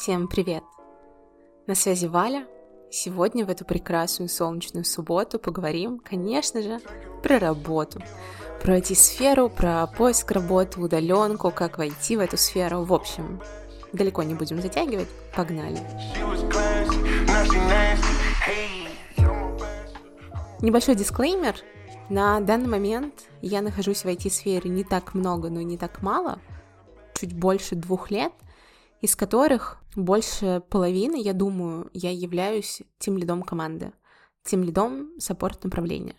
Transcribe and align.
Всем 0.00 0.28
привет! 0.28 0.64
На 1.66 1.74
связи 1.74 2.06
Валя. 2.06 2.46
Сегодня 2.90 3.44
в 3.44 3.50
эту 3.50 3.66
прекрасную 3.66 4.30
солнечную 4.30 4.86
субботу 4.86 5.38
поговорим, 5.38 5.98
конечно 5.98 6.62
же, 6.62 6.80
про 7.22 7.38
работу. 7.38 8.00
Про 8.62 8.78
IT-сферу, 8.78 9.50
про 9.50 9.86
поиск 9.86 10.30
работы, 10.30 10.80
удаленку, 10.80 11.50
как 11.50 11.76
войти 11.76 12.16
в 12.16 12.20
эту 12.20 12.38
сферу. 12.38 12.82
В 12.84 12.94
общем, 12.94 13.42
далеко 13.92 14.22
не 14.22 14.32
будем 14.32 14.62
затягивать, 14.62 15.08
погнали. 15.36 15.80
Небольшой 20.62 20.94
дисклеймер. 20.94 21.56
На 22.08 22.40
данный 22.40 22.68
момент 22.68 23.26
я 23.42 23.60
нахожусь 23.60 24.04
в 24.04 24.06
IT-сфере 24.06 24.70
не 24.70 24.82
так 24.82 25.12
много, 25.12 25.50
но 25.50 25.60
и 25.60 25.64
не 25.64 25.76
так 25.76 26.00
мало, 26.00 26.38
чуть 27.12 27.34
больше 27.34 27.74
двух 27.74 28.10
лет, 28.10 28.32
из 29.00 29.16
которых 29.16 29.78
больше 29.96 30.62
половины, 30.68 31.20
я 31.20 31.32
думаю, 31.32 31.90
я 31.92 32.10
являюсь 32.10 32.82
тем 32.98 33.16
лидом 33.16 33.42
команды, 33.42 33.92
тем 34.44 34.62
лидом 34.62 35.10
саппорт 35.18 35.64
направления. 35.64 36.16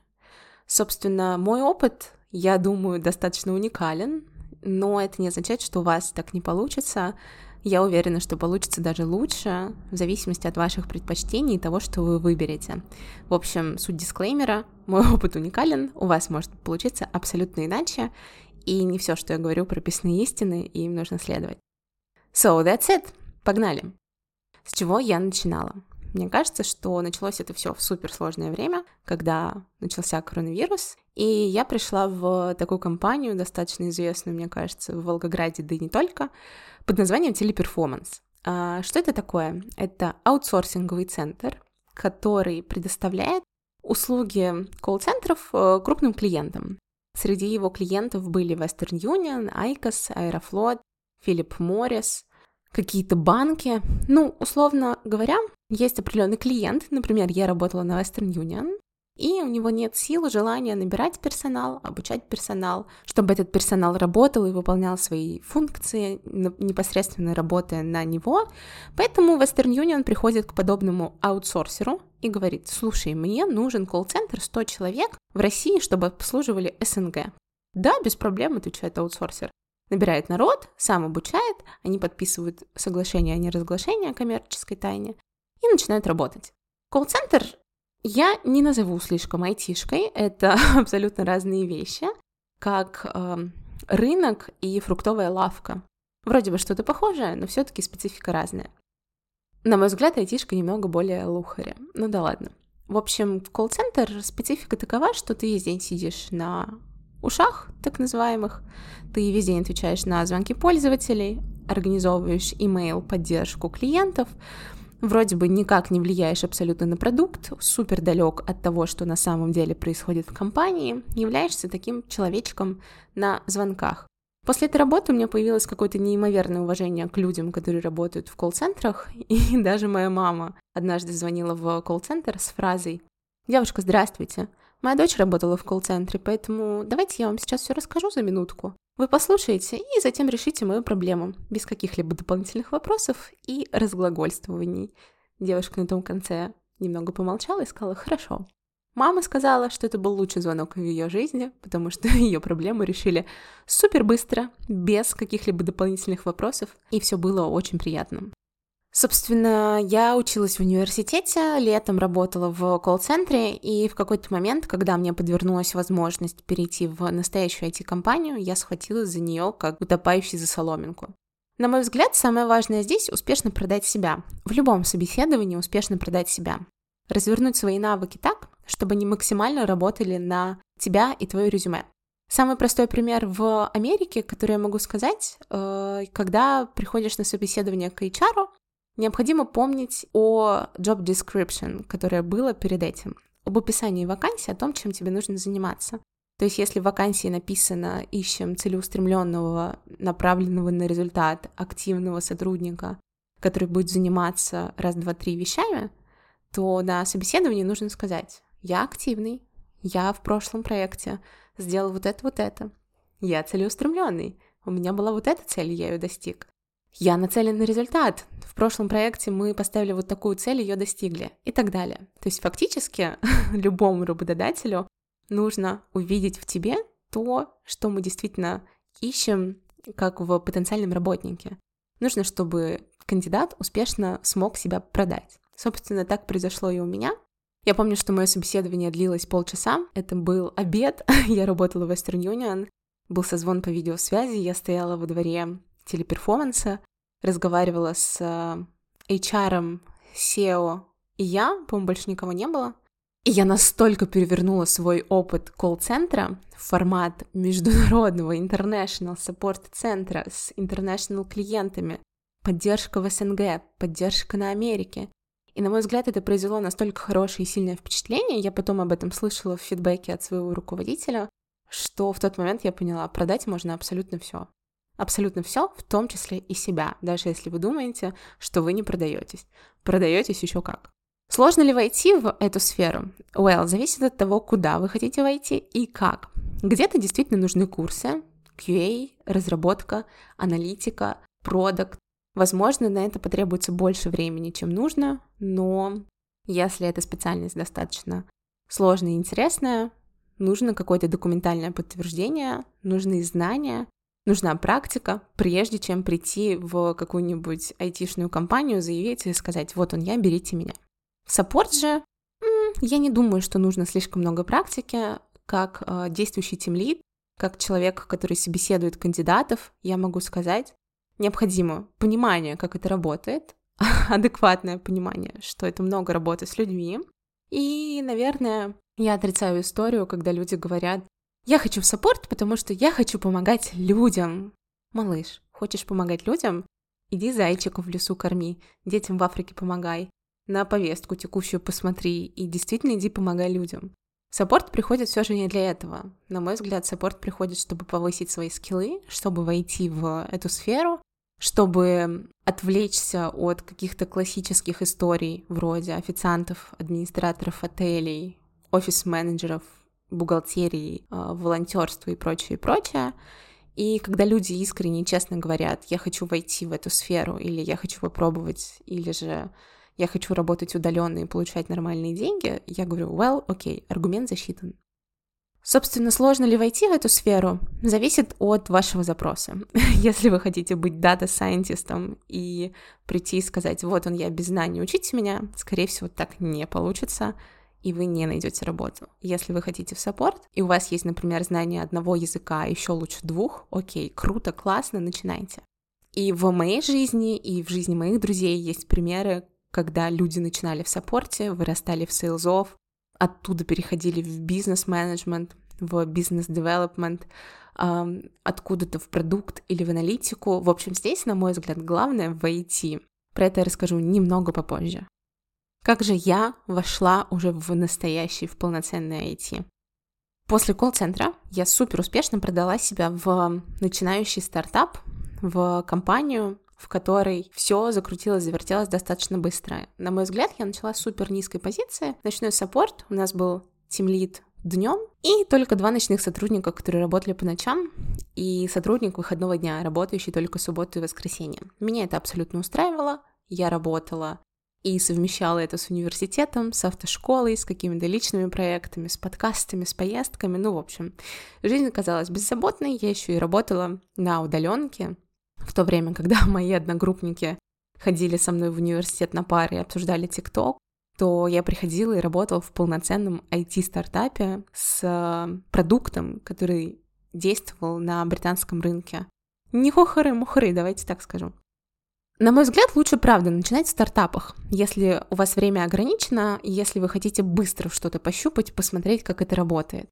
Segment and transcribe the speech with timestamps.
[0.66, 4.26] Собственно, мой опыт, я думаю, достаточно уникален,
[4.62, 7.16] но это не означает, что у вас так не получится.
[7.63, 12.18] Я уверена, что получится даже лучше, в зависимости от ваших предпочтений и того, что вы
[12.18, 12.82] выберете.
[13.29, 18.12] В общем, суть дисклеймера, мой опыт уникален, у вас может получиться абсолютно иначе,
[18.66, 21.57] и не все, что я говорю, прописные истины, и им нужно следовать.
[22.34, 23.05] So, that's it.
[23.43, 23.91] Погнали.
[24.63, 25.76] С чего я начинала?
[26.13, 32.07] Мне кажется, что началось это все в суперсложное время, когда начался коронавирус, и я пришла
[32.07, 36.29] в такую компанию, достаточно известную, мне кажется, в Волгограде, да и не только,
[36.85, 38.21] под названием Teleperformance.
[38.43, 39.63] А что это такое?
[39.77, 41.62] Это аутсорсинговый центр,
[41.93, 43.43] который предоставляет
[43.84, 46.77] услуги колл-центров э, крупным клиентам.
[47.18, 50.79] Среди его клиентов были Western Union, ICOS, Aeroflot,
[51.26, 52.24] Philip Morris,
[52.72, 53.82] какие-то банки.
[54.08, 55.38] Ну, условно говоря,
[55.70, 58.78] есть определенный клиент, например, я работала на Western Union,
[59.18, 64.52] и у него нет сил, желания набирать персонал, обучать персонал, чтобы этот персонал работал и
[64.52, 68.47] выполнял свои функции, непосредственно работая на него.
[68.96, 75.18] Поэтому Western Union приходит к подобному аутсорсеру и говорит, слушай, мне нужен колл-центр 100 человек
[75.34, 77.34] в России, чтобы обслуживали СНГ.
[77.74, 79.52] Да, без проблем, отвечает аутсорсер.
[79.92, 85.16] Набирает народ, сам обучает, они подписывают соглашение о неразглашении о коммерческой тайне
[85.62, 86.53] и начинают работать.
[86.90, 87.44] Колл-центр
[88.01, 92.07] я не назову слишком айтишкой, это абсолютно разные вещи,
[92.59, 93.38] как э,
[93.90, 95.84] рынок и фруктовая лавка.
[96.24, 98.72] Вроде бы что-то похожее, но все-таки специфика разная.
[99.66, 101.75] На мой взгляд, айтишка немного более лухаря.
[101.96, 102.53] Ну да ладно.
[102.88, 106.80] В общем, колл-центр специфика такова, что ты весь день сидишь на
[107.21, 108.63] ушах, так называемых.
[109.13, 114.27] Ты весь день отвечаешь на звонки пользователей, организовываешь email поддержку клиентов,
[115.01, 119.51] вроде бы никак не влияешь абсолютно на продукт, супер далек от того, что на самом
[119.51, 122.81] деле происходит в компании, являешься таким человечком
[123.15, 124.07] на звонках.
[124.45, 129.09] После этой работы у меня появилось какое-то неимоверное уважение к людям, которые работают в колл-центрах,
[129.29, 133.01] и даже моя мама однажды звонила в колл-центр с фразой
[133.47, 134.47] «Девушка, здравствуйте,
[134.81, 138.75] моя дочь работала в колл-центре, поэтому давайте я вам сейчас все расскажу за минутку.
[138.97, 144.94] Вы послушаете и затем решите мою проблему, без каких-либо дополнительных вопросов и разглагольствований.
[145.40, 148.46] Девушка на том конце немного помолчала и сказала «хорошо».
[148.94, 153.25] Мама сказала, что это был лучший звонок в ее жизни, потому что ее проблему решили
[153.66, 158.31] супер быстро, без каких-либо дополнительных вопросов, и все было очень приятно.
[158.94, 165.13] Собственно, я училась в университете, летом работала в колл-центре, и в какой-то момент, когда мне
[165.13, 171.16] подвернулась возможность перейти в настоящую IT-компанию, я схватилась за нее как утопающий за соломинку.
[171.57, 174.24] На мой взгляд, самое важное здесь— успешно продать себя.
[174.44, 176.59] В любом собеседовании успешно продать себя.
[177.07, 181.85] Развернуть свои навыки так, чтобы они максимально работали на тебя и твое резюме.
[182.30, 188.01] Самый простой пример в Америке, который я могу сказать, э, когда приходишь на собеседование к
[188.01, 188.47] HR,
[188.97, 193.16] Необходимо помнить о job description, которое было перед этим,
[193.46, 196.00] об описании вакансии, о том, чем тебе нужно заниматься.
[196.38, 203.00] То есть, если в вакансии написано «ищем целеустремленного, направленного на результат, активного сотрудника,
[203.40, 205.90] который будет заниматься раз, два, три вещами»,
[206.51, 209.41] то на собеседовании нужно сказать «я активный,
[209.81, 211.19] я в прошлом проекте
[211.57, 212.72] сделал вот это, вот это,
[213.19, 216.48] я целеустремленный, у меня была вот эта цель, я ее достиг.
[216.93, 218.25] Я нацелен на результат.
[218.45, 222.07] В прошлом проекте мы поставили вот такую цель, ее достигли и так далее.
[222.19, 223.17] То есть фактически
[223.53, 224.88] любому работодателю
[225.29, 226.75] нужно увидеть в тебе
[227.11, 228.63] то, что мы действительно
[228.99, 229.61] ищем,
[229.95, 231.57] как в потенциальном работнике.
[231.99, 235.39] Нужно, чтобы кандидат успешно смог себя продать.
[235.55, 237.13] Собственно, так произошло и у меня.
[237.63, 239.85] Я помню, что мое собеседование длилось полчаса.
[239.93, 241.03] Это был обед.
[241.27, 242.67] я работала в Western Union.
[243.07, 244.38] Был созвон по видеосвязи.
[244.38, 246.80] Я стояла во дворе телеперформанса,
[247.22, 248.66] разговаривала с э,
[249.10, 249.80] HR,
[250.16, 250.81] SEO
[251.22, 252.74] и я, по-моему, больше никого не было.
[253.24, 261.30] И я настолько перевернула свой опыт колл-центра в формат международного international support центра с international
[261.30, 262.00] клиентами,
[262.44, 265.10] поддержка в СНГ, поддержка на Америке.
[265.54, 269.12] И, на мой взгляд, это произвело настолько хорошее и сильное впечатление, я потом об этом
[269.12, 271.30] слышала в фидбэке от своего руководителя,
[271.69, 274.48] что в тот момент я поняла, продать можно абсолютно все.
[275.01, 279.48] Абсолютно все, в том числе и себя, даже если вы думаете, что вы не продаетесь.
[279.81, 280.92] Продаетесь еще как.
[281.27, 283.09] Сложно ли войти в эту сферу?
[283.36, 286.30] Well, зависит от того, куда вы хотите войти и как.
[286.62, 288.21] Где-то действительно нужны курсы,
[288.59, 290.06] QA, разработка,
[290.38, 291.98] аналитика, продукт.
[292.36, 296.03] Возможно, на это потребуется больше времени, чем нужно, но
[296.45, 298.25] если эта специальность достаточно
[298.69, 299.89] сложная и интересная,
[300.38, 303.88] нужно какое-то документальное подтверждение, нужны знания,
[304.25, 310.18] нужна практика, прежде чем прийти в какую-нибудь айтишную компанию, заявить и сказать, вот он я,
[310.18, 310.73] берите меня.
[311.27, 312.03] Саппорт же,
[312.81, 317.01] я не думаю, что нужно слишком много практики, как э, действующий тимлид,
[317.38, 320.74] как человек, который собеседует кандидатов, я могу сказать,
[321.17, 323.56] необходимо понимание, как это работает,
[324.09, 327.00] адекватное понимание, что это много работы с людьми.
[327.50, 331.03] И, наверное, я отрицаю историю, когда люди говорят,
[331.45, 334.53] я хочу в саппорт, потому что я хочу помогать людям.
[334.93, 336.65] Малыш, хочешь помогать людям?
[337.09, 340.09] Иди зайчиков в лесу корми, детям в Африке помогай,
[340.47, 343.91] на повестку текущую посмотри и действительно иди помогай людям.
[344.31, 346.13] Саппорт приходит все же не для этого.
[346.29, 351.01] На мой взгляд, саппорт приходит, чтобы повысить свои скиллы, чтобы войти в эту сферу,
[351.38, 358.39] чтобы отвлечься от каких-то классических историй вроде официантов, администраторов отелей,
[358.71, 359.63] офис-менеджеров,
[360.12, 363.13] бухгалтерии, а, волонтерства и прочее, и прочее.
[363.75, 367.78] И когда люди искренне и честно говорят, я хочу войти в эту сферу, или я
[367.78, 369.50] хочу попробовать, или же
[369.98, 374.74] я хочу работать удаленно и получать нормальные деньги, я говорю, well, окей, okay, аргумент засчитан.
[375.63, 379.60] Собственно, сложно ли войти в эту сферу, зависит от вашего запроса.
[379.96, 382.74] Если вы хотите быть дата-сайентистом и
[383.06, 387.36] прийти и сказать, вот он, я без знаний, учите меня, скорее всего, так не получится,
[387.81, 389.07] и вы не найдете работу.
[389.22, 393.19] Если вы хотите в саппорт, и у вас есть, например, знание одного языка, еще лучше
[393.24, 395.62] двух, окей, круто, классно, начинайте.
[396.13, 400.89] И в моей жизни, и в жизни моих друзей есть примеры, когда люди начинали в
[400.89, 402.75] саппорте, вырастали в сейлзов,
[403.18, 407.27] оттуда переходили в бизнес-менеджмент, в бизнес-девелопмент,
[408.44, 410.60] откуда-то в продукт или в аналитику.
[410.60, 413.00] В общем, здесь, на мой взгляд, главное войти.
[413.34, 415.07] Про это я расскажу немного попозже.
[415.83, 419.66] Как же я вошла уже в настоящий, в полноценный IT?
[420.48, 425.00] После колл-центра я супер успешно продала себя в начинающий стартап,
[425.42, 429.88] в компанию, в которой все закрутилось, завертелось достаточно быстро.
[429.98, 432.16] На мой взгляд, я начала с супер низкой позиции.
[432.24, 437.45] Ночной саппорт, у нас был тимлид днем и только два ночных сотрудника, которые работали по
[437.45, 437.92] ночам,
[438.36, 441.62] и сотрудник выходного дня, работающий только субботу и воскресенье.
[441.80, 443.22] Меня это абсолютно устраивало.
[443.48, 444.39] Я работала
[444.83, 450.57] и совмещала это с университетом, с автошколой, с какими-то личными проектами, с подкастами, с поездками.
[450.57, 451.13] Ну, в общем,
[451.63, 452.98] жизнь казалась беззаботной.
[453.01, 455.16] Я еще и работала на удаленке,
[455.57, 457.57] в то время, когда мои одногруппники
[458.00, 460.78] ходили со мной в университет на пары и обсуждали ТикТок,
[461.18, 467.00] то я приходила и работала в полноценном IT-стартапе с э, продуктом, который
[467.34, 469.27] действовал на британском рынке.
[469.72, 471.53] Не хухры-мухры, давайте так скажу.
[472.41, 474.55] На мой взгляд, лучше, правда, начинать в стартапах.
[474.71, 480.10] Если у вас время ограничено, если вы хотите быстро что-то пощупать, посмотреть, как это работает.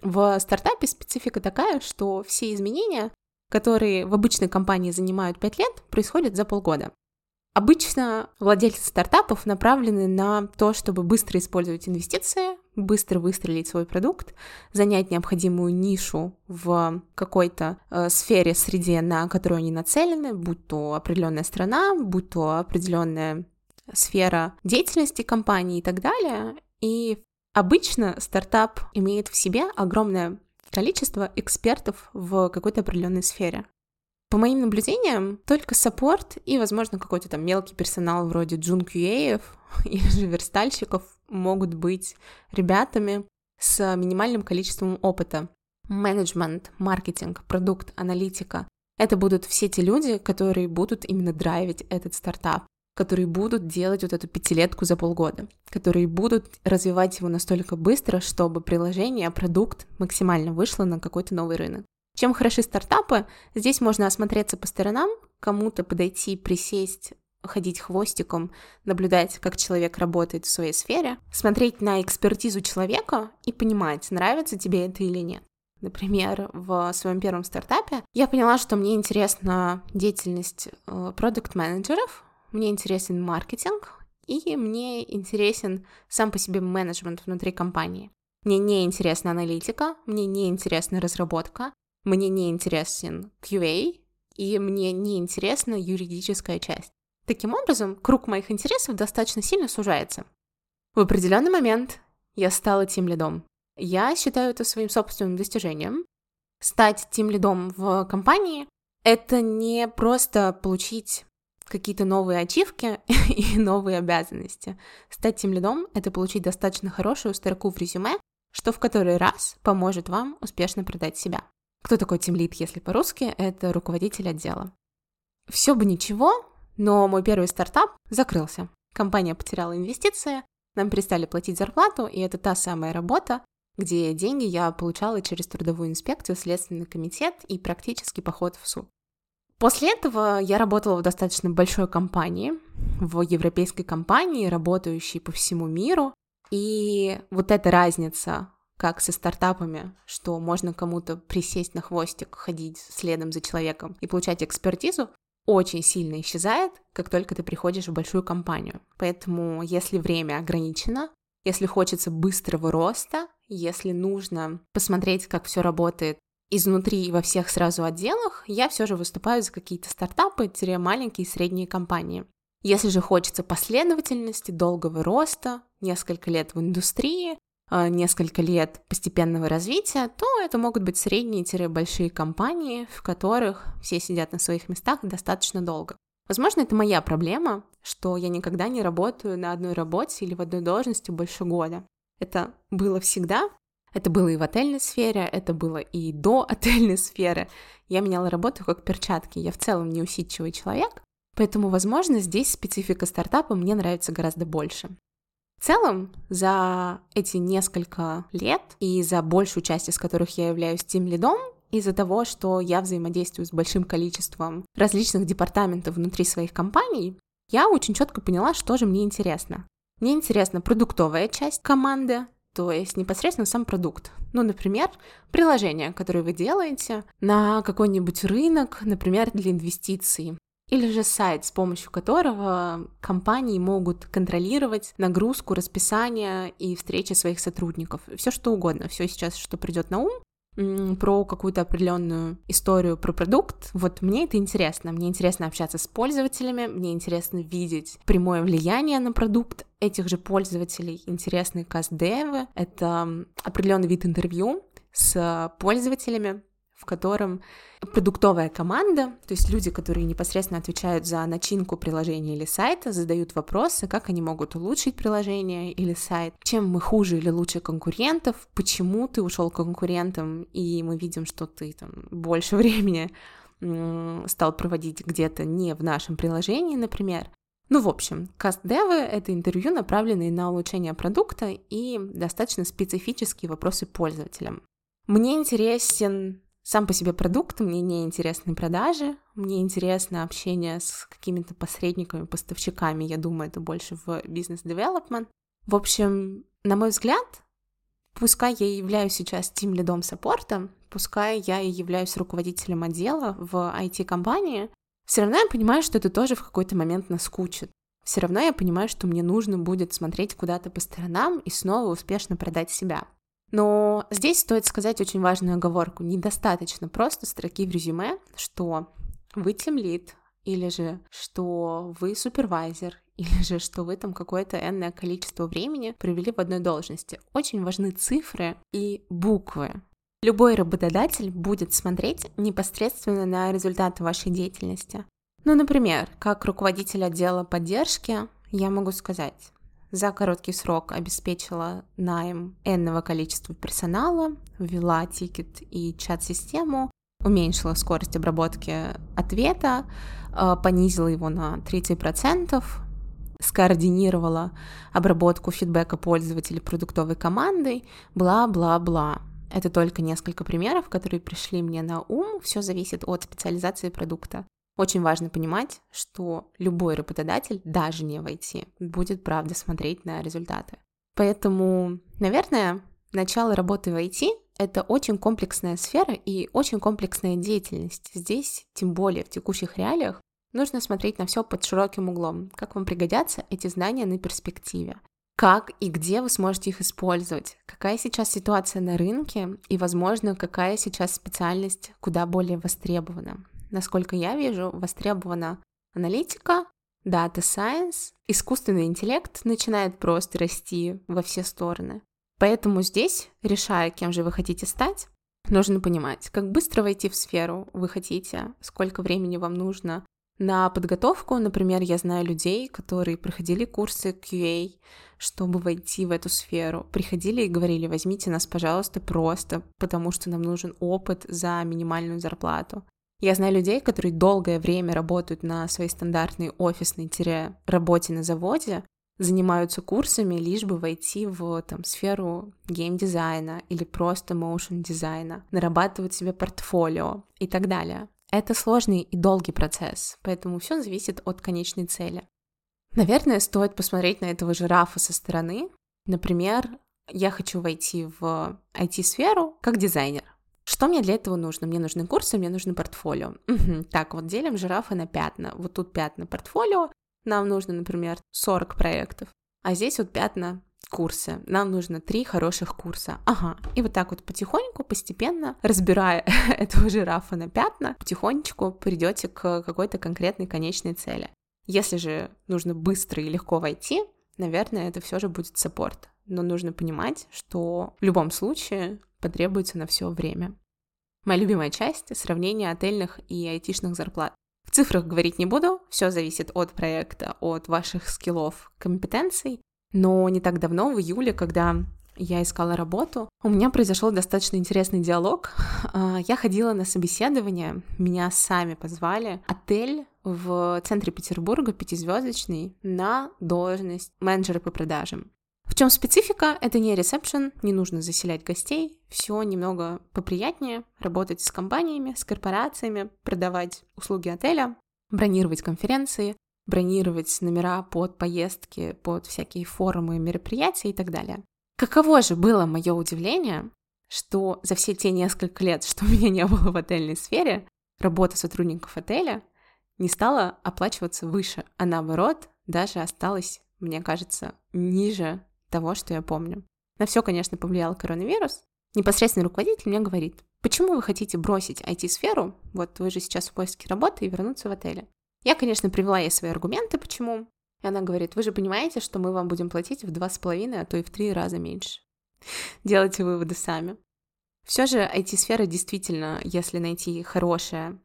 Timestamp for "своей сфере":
70.50-71.18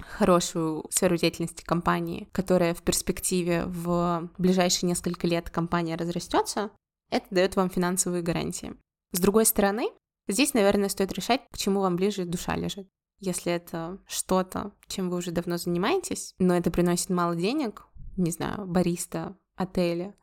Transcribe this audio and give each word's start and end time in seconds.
хорошую 0.00 0.86
сферу 0.90 1.16
деятельности 1.16 1.64
компании, 1.64 2.28
которая 2.32 2.74
в 2.74 2.82
перспективе 2.82 3.64
в 3.66 4.30
ближайшие 4.38 4.88
несколько 4.88 5.26
лет 5.26 5.50
компания 5.50 5.96
разрастется, 5.96 6.70
это 7.10 7.26
дает 7.30 7.56
вам 7.56 7.70
финансовые 7.70 8.22
гарантии. 8.22 8.74
С 9.12 9.20
другой 9.20 9.46
стороны, 9.46 9.90
здесь, 10.26 10.54
наверное, 10.54 10.88
стоит 10.88 11.12
решать, 11.12 11.42
к 11.50 11.58
чему 11.58 11.80
вам 11.80 11.96
ближе 11.96 12.24
душа 12.24 12.56
лежит. 12.56 12.88
Если 13.20 13.52
это 13.52 13.98
что-то, 14.06 14.72
чем 14.86 15.10
вы 15.10 15.16
уже 15.16 15.32
давно 15.32 15.56
занимаетесь, 15.56 16.34
но 16.38 16.56
это 16.56 16.70
приносит 16.70 17.10
мало 17.10 17.34
денег, 17.34 17.86
не 18.16 18.30
знаю, 18.30 18.66
бариста, 18.66 19.36
отеля, 19.56 20.14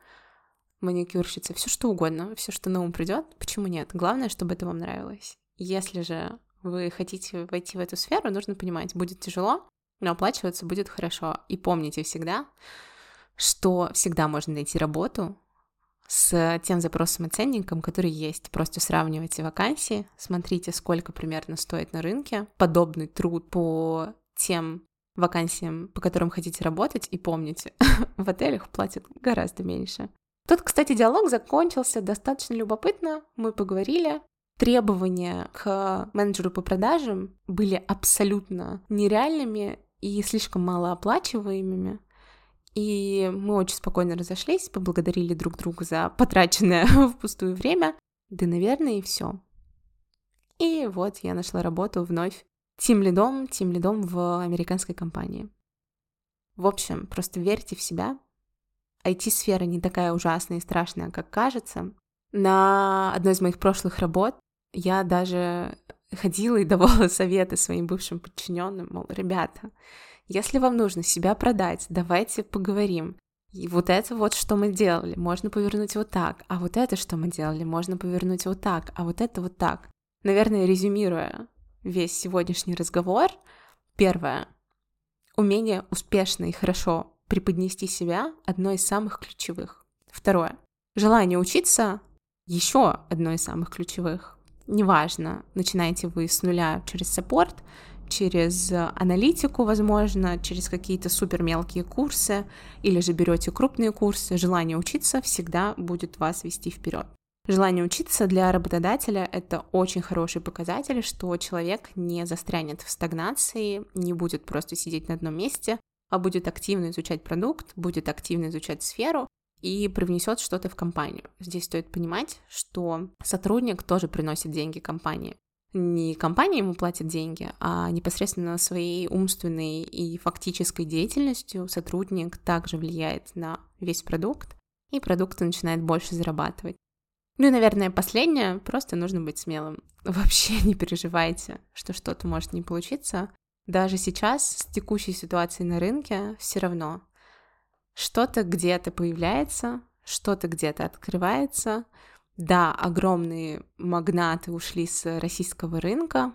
маникюрщица, 0.81 1.53
все 1.53 1.69
что 1.69 1.89
угодно, 1.89 2.35
все, 2.35 2.51
что 2.51 2.69
на 2.69 2.81
ум 2.81 2.93
придет, 2.93 3.25
почему 3.37 3.67
нет? 3.67 3.89
Главное, 3.93 4.29
чтобы 4.29 4.53
это 4.53 4.65
вам 4.65 4.77
нравилось. 4.77 5.37
Если 5.57 6.01
же 6.01 6.39
вы 6.63 6.89
хотите 6.89 7.45
войти 7.45 7.77
в 7.77 7.81
эту 7.81 7.97
сферу, 7.97 8.31
нужно 8.31 8.55
понимать, 8.55 8.95
будет 8.95 9.19
тяжело, 9.19 9.67
но 9.99 10.11
оплачиваться 10.11 10.65
будет 10.65 10.89
хорошо. 10.89 11.37
И 11.49 11.57
помните 11.57 12.03
всегда, 12.03 12.47
что 13.35 13.89
всегда 13.93 14.27
можно 14.27 14.53
найти 14.53 14.77
работу, 14.77 15.37
с 16.07 16.59
тем 16.63 16.81
запросом 16.81 17.25
и 17.25 17.29
ценником, 17.29 17.81
который 17.81 18.11
есть. 18.11 18.51
Просто 18.51 18.79
сравнивайте 18.79 19.43
вакансии, 19.43 20.07
смотрите, 20.17 20.71
сколько 20.71 21.11
примерно 21.11 21.57
стоит 21.57 21.93
на 21.93 22.01
рынке 22.01 22.47
подобный 22.57 23.07
труд 23.07 23.49
по 23.49 24.13
тем 24.37 24.83
вакансиям, 25.15 25.87
по 25.89 26.01
которым 26.01 26.29
хотите 26.29 26.63
работать, 26.63 27.07
и 27.11 27.17
помните, 27.17 27.73
в 28.17 28.29
отелях 28.29 28.69
платят 28.69 29.05
гораздо 29.21 29.63
меньше. 29.63 30.09
Тут, 30.47 30.61
кстати, 30.61 30.93
диалог 30.93 31.29
закончился 31.29 32.01
достаточно 32.01 32.53
любопытно, 32.53 33.23
мы 33.35 33.51
поговорили. 33.51 34.21
Требования 34.57 35.49
к 35.51 36.09
менеджеру 36.13 36.49
по 36.49 36.61
продажам 36.61 37.35
были 37.45 37.83
абсолютно 37.87 38.81
нереальными 38.87 39.79
и 39.99 40.21
слишком 40.21 40.61
малооплачиваемыми. 40.61 41.99
И 42.75 43.31
мы 43.33 43.55
очень 43.55 43.77
спокойно 43.77 44.15
разошлись, 44.15 44.69
поблагодарили 44.69 45.33
друг 45.33 45.57
друга 45.57 45.85
за 45.85 46.09
потраченное 46.09 46.85
впустую 47.09 47.55
время. 47.55 47.95
Да, 48.29 48.45
наверное, 48.45 48.99
и 48.99 49.01
все. 49.01 49.39
И 50.59 50.87
вот 50.87 51.19
я 51.19 51.33
нашла 51.33 51.61
работу 51.61 52.03
вновь 52.03 52.45
тим 52.77 53.01
лидом, 53.01 53.47
тим 53.47 53.71
лидом 53.71 54.01
в 54.01 54.41
американской 54.41 54.93
компании. 54.93 55.49
В 56.55 56.67
общем, 56.67 57.07
просто 57.07 57.39
верьте 57.39 57.75
в 57.75 57.81
себя. 57.81 58.19
IT-сфера 59.05 59.63
не 59.63 59.79
такая 59.79 60.13
ужасная 60.13 60.57
и 60.57 60.61
страшная, 60.61 61.11
как 61.11 61.29
кажется. 61.29 61.93
На 62.31 63.13
одной 63.13 63.33
из 63.33 63.41
моих 63.41 63.59
прошлых 63.59 63.99
работ 63.99 64.35
я 64.73 65.03
даже 65.03 65.77
ходила 66.13 66.57
и 66.57 66.65
давала 66.65 67.07
советы 67.09 67.55
своим 67.55 67.87
бывшим 67.87 68.19
подчиненным, 68.19 68.87
мол, 68.89 69.05
ребята, 69.09 69.71
если 70.27 70.59
вам 70.59 70.77
нужно 70.77 71.03
себя 71.03 71.35
продать, 71.35 71.85
давайте 71.89 72.43
поговорим. 72.43 73.17
И 73.51 73.67
вот 73.67 73.89
это 73.89 74.15
вот, 74.15 74.33
что 74.33 74.55
мы 74.55 74.71
делали, 74.71 75.15
можно 75.15 75.49
повернуть 75.49 75.95
вот 75.95 76.09
так, 76.09 76.43
а 76.47 76.59
вот 76.59 76.75
это, 76.75 76.95
что 76.95 77.15
мы 77.15 77.29
делали, 77.29 77.63
можно 77.63 77.95
повернуть 77.95 78.45
вот 78.45 78.59
так, 78.59 78.91
а 78.95 79.03
вот 79.03 79.21
это 79.21 79.41
вот 79.41 79.57
так. 79.57 79.89
Наверное, 80.23 80.65
резюмируя 80.65 81.47
весь 81.83 82.17
сегодняшний 82.17 82.75
разговор, 82.75 83.29
первое, 83.95 84.47
умение 85.37 85.85
успешно 85.89 86.45
и 86.45 86.51
хорошо 86.51 87.13
преподнести 87.27 87.87
себя 87.87 88.33
одно 88.45 88.71
из 88.71 88.85
самых 88.85 89.19
ключевых. 89.19 89.85
Второе, 90.11 90.57
желание 90.95 91.39
учиться 91.39 92.01
еще 92.47 92.99
одно 93.09 93.31
из 93.31 93.43
самых 93.43 93.69
ключевых. 93.69 94.37
Неважно, 94.67 95.45
начинаете 95.53 96.07
вы 96.07 96.27
с 96.27 96.41
нуля 96.41 96.81
через 96.85 97.09
саппорт, 97.09 97.63
через 98.09 98.71
аналитику, 98.71 99.63
возможно, 99.63 100.39
через 100.39 100.69
какие-то 100.69 101.09
супер 101.09 101.43
мелкие 101.43 101.83
курсы, 101.83 102.45
или 102.83 102.99
же 102.99 103.13
берете 103.13 103.51
крупные 103.51 103.91
курсы, 103.91 104.37
желание 104.37 104.77
учиться 104.77 105.21
всегда 105.21 105.73
будет 105.77 106.19
вас 106.19 106.43
вести 106.43 106.69
вперед. 106.69 107.07
Желание 107.47 107.85
учиться 107.85 108.25
для 108.25 108.51
работодателя— 108.51 109.29
это 109.31 109.65
очень 109.71 110.01
хороший 110.01 110.41
показатель, 110.41 111.03
что 111.03 111.37
человек 111.37 111.91
не 111.95 112.25
застрянет 112.25 112.81
в 112.81 112.89
стагнации, 112.89 113.85
не 113.93 114.13
будет 114.13 114.45
просто 114.45 114.75
сидеть 114.75 115.09
на 115.09 115.13
одном 115.13 115.37
месте, 115.37 115.79
а 116.09 116.17
будет 116.17 116.47
активно 116.47 116.89
изучать 116.89 117.23
продукт, 117.23 117.71
будет 117.75 118.09
активно 118.09 118.47
изучать 118.47 118.81
сферу 118.81 119.27
и 119.61 119.87
привнесет 119.87 120.39
что-то 120.39 120.69
в 120.69 120.75
компанию. 120.75 121.23
Здесь 121.39 121.65
стоит 121.65 121.91
понимать, 121.91 122.39
что 122.47 123.09
сотрудник 123.23 123.83
тоже 123.83 124.07
приносит 124.07 124.51
деньги 124.51 124.79
компании. 124.79 125.37
Не 125.77 126.15
компания 126.15 126.59
ему 126.59 126.73
платит 126.73 127.07
деньги, 127.07 127.51
а 127.59 127.91
непосредственно 127.91 128.57
своей 128.57 129.09
умственной 129.09 129.81
и 129.81 130.17
фактической 130.17 130.85
деятельностью 130.85 131.67
сотрудник 131.67 132.37
также 132.37 132.77
влияет 132.77 133.35
на 133.35 133.59
весь 133.81 134.01
продукт, 134.01 134.55
и 134.91 135.01
продукт 135.01 135.41
начинает 135.41 135.83
больше 135.83 136.15
зарабатывать. 136.15 136.77
Ну 137.37 137.47
и, 137.47 137.49
наверное, 137.49 137.91
последнее, 137.91 138.59
просто 138.59 138.95
нужно 138.95 139.19
быть 139.19 139.37
смелым. 139.37 139.83
Вообще 140.05 140.61
не 140.61 140.75
переживайте, 140.75 141.59
что 141.73 141.91
что-то 141.91 142.25
может 142.25 142.53
не 142.53 142.61
получиться. 142.61 143.29
Даже 143.67 143.97
сейчас, 143.97 144.59
с 144.59 144.65
текущей 144.67 145.11
ситуацией 145.11 145.67
на 145.67 145.81
рынке, 145.81 146.37
все 146.39 146.59
равно 146.59 147.01
что-то 147.93 148.43
где-то 148.43 148.91
появляется, 148.91 149.81
что-то 150.05 150.47
где-то 150.47 150.85
открывается. 150.85 151.83
Да, 152.37 152.73
огромные 152.73 153.63
магнаты 153.77 154.51
ушли 154.51 154.87
с 154.87 155.19
российского 155.19 155.79
рынка. 155.79 156.33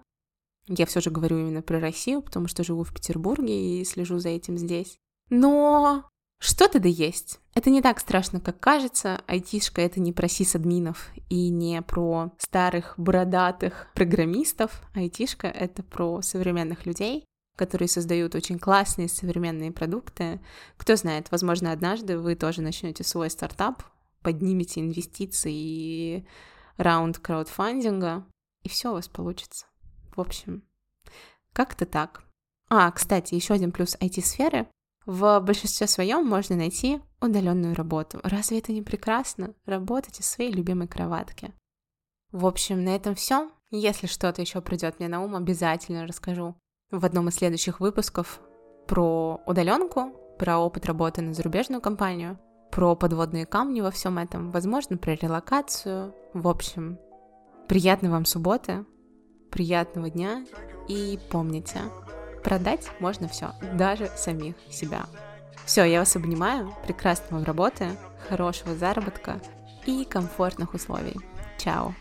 Я 0.67 0.87
все 0.87 1.01
же 1.01 1.11
говорю 1.11 1.39
именно 1.39 1.63
про 1.63 1.81
Россию, 1.81 2.23
потому 2.23 2.49
что 2.49 2.65
живу 2.65 2.85
в 2.85 2.95
Петербурге 2.95 3.81
и 3.81 3.85
слежу 3.85 4.19
за 4.19 4.31
этим 4.31 4.57
здесь. 4.57 4.99
Но 5.29 6.09
что-то 6.41 6.81
да 6.81 6.89
есть. 6.89 7.39
Это 7.55 7.69
не 7.69 7.83
так 7.83 8.01
страшно, 8.01 8.41
как 8.41 8.59
кажется. 8.61 9.23
Айтишка— 9.27 9.81
это 9.83 10.01
не 10.01 10.13
про 10.13 10.27
сисадминов 10.27 11.11
и 11.29 11.51
не 11.51 11.83
про 11.83 12.33
старых 12.39 12.95
бородатых 12.97 13.89
программистов. 13.95 14.83
Айтишка— 14.95 15.47
это 15.49 15.83
про 15.83 16.23
современных 16.23 16.87
людей, 16.87 17.27
которые 17.57 17.89
создают 17.89 18.35
очень 18.35 18.59
классные 18.59 19.09
современные 19.09 19.71
продукты. 19.71 20.41
Кто 20.79 20.97
знает, 20.97 21.31
возможно, 21.31 21.73
однажды 21.73 22.17
вы 22.17 22.37
тоже 22.37 22.63
начнете 22.63 23.05
свой 23.05 23.29
стартап, 23.29 23.83
поднимете 24.23 24.81
инвестиции 24.81 25.53
и 25.53 26.27
раунд 26.77 27.19
краудфандинга, 27.19 28.27
и 28.63 28.69
все 28.69 28.91
у 28.91 28.95
вас 28.95 29.09
получится. 29.09 29.67
В 30.15 30.21
общем, 30.21 30.63
как-то 31.53 31.87
так. 31.87 32.25
А, 32.69 32.91
кстати, 32.91 33.35
еще 33.35 33.55
один 33.55 33.73
плюс 33.73 33.97
IT-сферы 34.01 34.69
в 35.07 35.41
большинстве 35.41 35.87
своем 35.87 36.27
можно 36.27 36.57
найти 36.57 37.01
удаленную 37.21 37.75
работу. 37.75 38.21
Разве 38.23 38.59
это 38.59 38.73
не 38.73 38.83
прекрасно? 38.83 39.55
Работать 39.67 40.21
из 40.21 40.27
своей 40.27 40.53
любимой 40.53 40.89
кроватки. 40.89 41.53
В 42.33 42.47
общем, 42.47 42.85
на 42.85 42.95
этом 42.95 43.15
все. 43.15 43.51
Если 43.71 44.07
что-то 44.07 44.41
еще 44.41 44.61
придет 44.61 44.99
мне 44.99 45.09
на 45.09 45.23
ум, 45.23 45.35
обязательно 45.35 46.07
расскажу 46.07 46.57
в 46.91 47.05
одном 47.05 47.29
из 47.29 47.37
следующих 47.37 47.81
выпусков 47.81 48.41
про 48.87 49.41
удаленку, 49.47 50.13
про 50.39 50.59
опыт 50.59 50.87
работы 50.87 51.23
на 51.23 51.35
зарубежную 51.35 51.81
компанию, 51.81 52.39
про 52.71 52.95
подводные 52.95 53.47
камни 53.47 53.81
во 53.81 53.91
всем 53.91 54.19
этом, 54.19 54.51
возможно, 54.51 54.97
про 54.97 55.15
релокацию. 55.15 56.15
В 56.35 56.49
общем, 56.49 56.99
приятной 57.69 58.11
вам 58.11 58.25
субботы, 58.25 58.85
приятного 59.51 60.11
дня 60.11 60.45
и 60.89 61.19
помните, 61.31 61.81
Продать 62.43 62.91
можно 63.01 63.29
все, 63.29 63.53
даже 63.75 64.11
самих 64.17 64.55
себя. 64.71 65.07
Все, 65.67 65.85
я 65.85 66.01
вас 66.01 66.17
обнимаю, 66.17 66.73
прекрасной 66.85 67.39
вам 67.39 67.45
работы, 67.45 67.91
хорошего 68.29 68.75
заработка 68.75 69.41
и 69.87 70.05
комфортных 70.05 70.75
условий. 70.75 71.17
Чао! 71.59 71.95